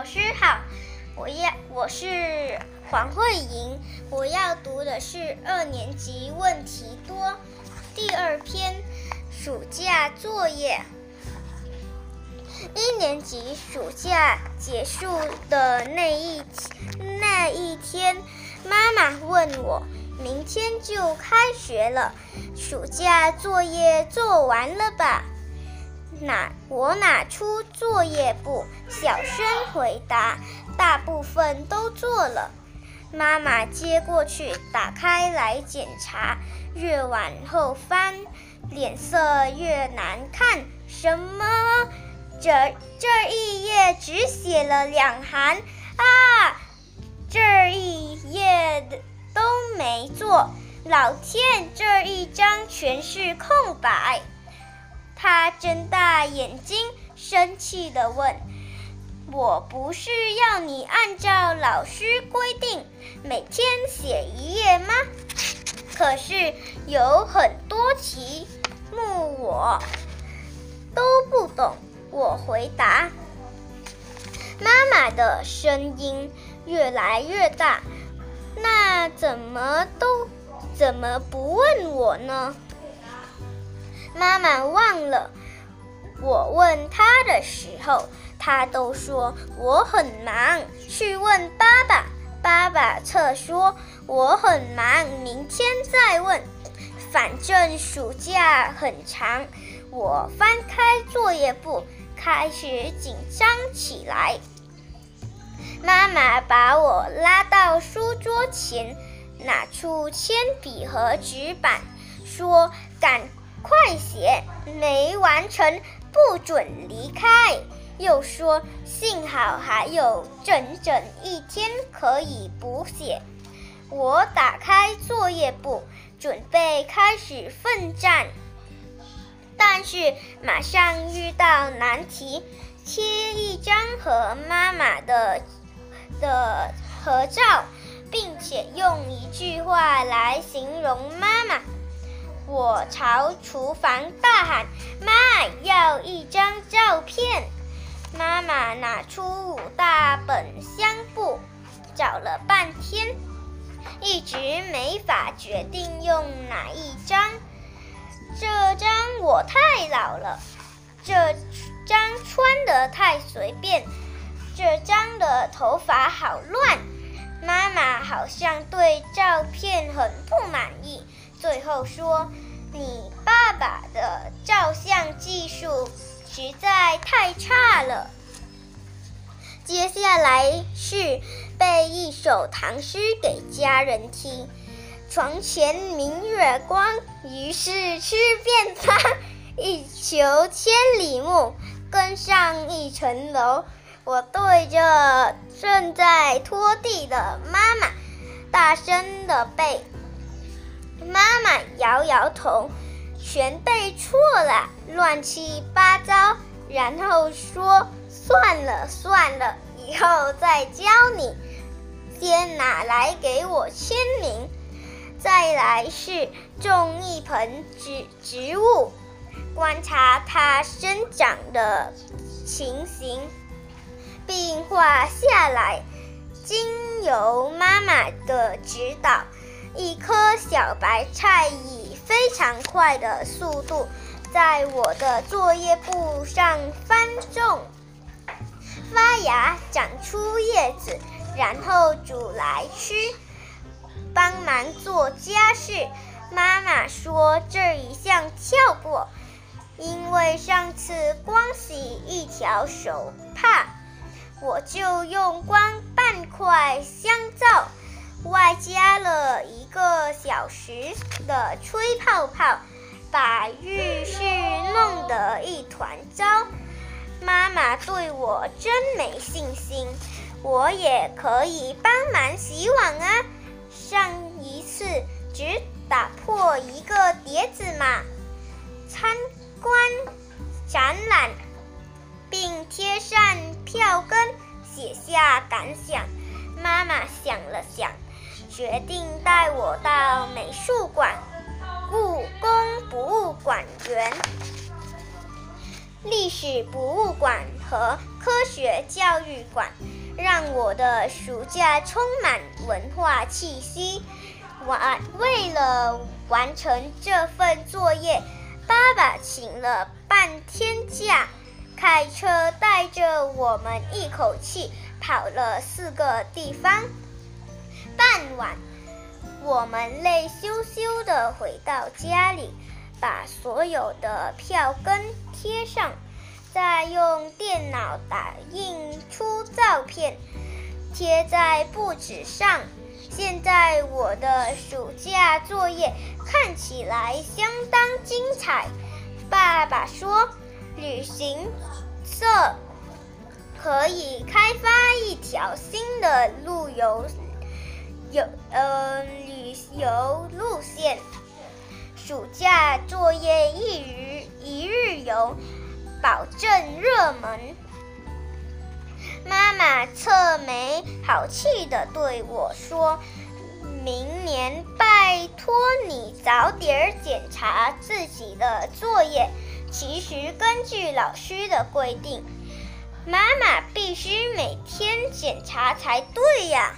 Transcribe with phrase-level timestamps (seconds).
[0.00, 0.62] 老师好，
[1.14, 2.58] 我要我是
[2.90, 7.36] 黄慧莹，我要读的是二年级问题多
[7.94, 8.82] 第二篇
[9.30, 10.80] 暑假作业。
[12.74, 15.20] 一年级暑假结束
[15.50, 16.42] 的那一
[17.20, 18.16] 那一天，
[18.64, 19.82] 妈妈问我
[20.18, 22.14] ：“明天就开学了，
[22.56, 25.24] 暑假作业做完了吧？”
[26.20, 30.38] 拿我拿出作业簿，小声回答
[30.76, 32.50] ：“大部分都做了。”
[33.12, 36.38] 妈妈接过去，打开来检查，
[36.74, 38.14] 越往后翻，
[38.70, 39.18] 脸色
[39.50, 40.64] 越难看。
[40.86, 41.44] 什么？
[42.40, 42.50] 这
[42.98, 45.56] 这一页只写了两行
[45.96, 46.56] 啊！
[47.28, 48.88] 这一页
[49.34, 49.42] 都
[49.76, 50.50] 没做。
[50.84, 54.22] 老天，这一张全是空白。
[55.42, 56.76] 他睁大眼睛，
[57.16, 58.36] 生气地问
[59.32, 62.84] ：“我不是要你按照老师规定
[63.24, 64.92] 每天写一页吗？
[65.96, 66.52] 可是
[66.86, 68.46] 有很多题
[68.92, 69.78] 目我
[70.94, 71.74] 都不懂。”
[72.12, 73.08] 我回答。
[74.60, 76.30] 妈妈的声音
[76.66, 77.80] 越来越大
[78.60, 80.28] ：“那怎么都
[80.74, 82.54] 怎么不问我呢？”
[84.14, 85.30] 妈妈忘了，
[86.20, 88.08] 我问他的时候，
[88.38, 90.60] 他都说我很忙。
[90.88, 92.04] 去问爸爸，
[92.42, 96.42] 爸爸则说我很忙，明天再问。
[97.12, 99.44] 反正暑假很长，
[99.90, 101.84] 我翻开作业簿，
[102.16, 102.66] 开始
[103.00, 104.38] 紧张起来。
[105.82, 108.96] 妈妈把我拉到书桌前，
[109.44, 111.80] 拿出铅笔和纸板，
[112.24, 113.22] 说：“赶。”
[113.62, 114.42] 快写，
[114.78, 115.80] 没完成
[116.12, 117.28] 不准离开。
[117.98, 123.20] 又说幸好还有整整一天可以补写。
[123.90, 125.82] 我打开作业簿，
[126.18, 128.28] 准备开始奋战，
[129.58, 132.42] 但是马上遇到难题：
[132.86, 135.42] 贴一张和妈妈的
[136.20, 136.72] 的
[137.04, 137.64] 合照，
[138.10, 141.39] 并且用一句话来形容妈妈。
[142.50, 144.66] 我朝厨房大喊
[145.06, 145.12] ：“妈，
[145.62, 147.44] 要一张照片！”
[148.18, 151.38] 妈妈拿出五大本相簿，
[151.94, 153.14] 找了半天，
[154.00, 154.36] 一直
[154.72, 157.30] 没法决定用哪一张。
[158.40, 160.40] 这张我太老了，
[161.04, 161.14] 这
[161.86, 163.84] 张穿的太随便，
[164.56, 166.78] 这张的头发好乱。
[167.42, 171.06] 妈妈好像对照片很不满意。
[171.40, 172.30] 最后说
[172.72, 175.88] ：“你爸爸的照相技术
[176.30, 178.10] 实在太差了。”
[179.64, 181.20] 接下来是
[181.58, 184.48] 背一首唐诗给家人听
[185.08, 186.86] ：“床前明月光，
[187.24, 188.96] 疑是吃便当。
[189.56, 191.54] 欲求千里目，
[191.90, 193.64] 更上一层楼。”
[194.04, 197.86] 我对着正在拖地的妈妈
[198.50, 199.84] 大声的背。
[201.06, 202.70] 妈妈摇摇头，
[203.18, 206.36] 全背错了，乱七八糟。
[206.68, 210.84] 然后说：“算了算了，以后再教
[211.16, 211.34] 你。
[212.20, 214.48] 先拿来给我签名，
[215.18, 216.28] 再来是
[216.60, 218.92] 种一盆植植物，
[219.54, 221.92] 观察它生长的
[222.46, 223.20] 情形，
[224.26, 225.82] 并画下来。
[226.44, 229.22] 经由妈妈的指导。”
[229.76, 233.86] 一颗小白菜以非常快的速度，
[234.32, 237.60] 在我的作业簿上翻种、
[238.92, 240.98] 发芽、长出叶子，
[241.36, 242.94] 然后煮来吃。
[244.12, 245.86] 帮忙做家事，
[246.32, 249.08] 妈妈说这一项跳过，
[249.78, 250.92] 因为上次
[251.24, 251.74] 光洗
[252.06, 253.66] 一条手帕，
[254.42, 257.68] 我就用光半块香皂。
[258.24, 260.94] 外加了一个小时
[261.26, 262.58] 的吹泡泡，
[263.10, 264.20] 把浴室
[264.74, 266.24] 弄得一团糟。
[267.22, 269.86] 妈妈对我真没信心，
[270.42, 273.24] 我也可以帮忙洗碗啊！
[273.70, 274.84] 上一次
[275.34, 275.44] 只
[275.88, 278.02] 打破一个碟子嘛。
[278.88, 279.16] 参
[279.62, 279.72] 观
[280.68, 281.30] 展览，
[282.28, 283.18] 并贴上
[283.64, 284.34] 票根，
[284.64, 286.04] 写下感想。
[288.60, 291.14] 决定带我到美术馆、
[291.90, 294.12] 故宫博物馆园
[296.04, 299.66] 历史博物馆和科学教育馆，
[300.14, 304.02] 让我的暑假充满文化气息。
[304.66, 305.98] 完，为了
[306.28, 308.20] 完成这份作业，
[308.66, 311.28] 爸爸请了半天假，
[311.78, 314.70] 开车带着我们一口气
[315.00, 316.84] 跑了四个地方。
[318.20, 318.58] 傍晚，
[319.42, 322.54] 我们累羞羞地回到家里，
[323.00, 325.00] 把所有的票根
[325.32, 325.92] 贴上，
[326.52, 328.76] 再用电脑打印
[329.10, 330.18] 出照片，
[330.94, 332.60] 贴在布纸上。
[333.10, 335.90] 现在我的暑假作业
[336.26, 338.66] 看起来相当精彩。
[339.30, 340.28] 爸爸说，
[340.76, 341.50] 旅行
[342.04, 342.26] 社
[343.62, 344.68] 可以开发
[345.06, 347.10] 一条新的路游游
[348.60, 350.98] 呃旅游路线。
[351.96, 355.34] 暑假作业一日一日游，
[356.02, 357.56] 保证热门。
[359.26, 360.10] 妈妈侧
[360.46, 362.98] 眉好气地对我说
[363.82, 365.54] ：“明年拜托
[365.88, 369.30] 你早点检查自己的作业。
[369.70, 372.24] 其实根据老师的规定，
[373.06, 376.74] 妈妈必须每天检查才对呀。”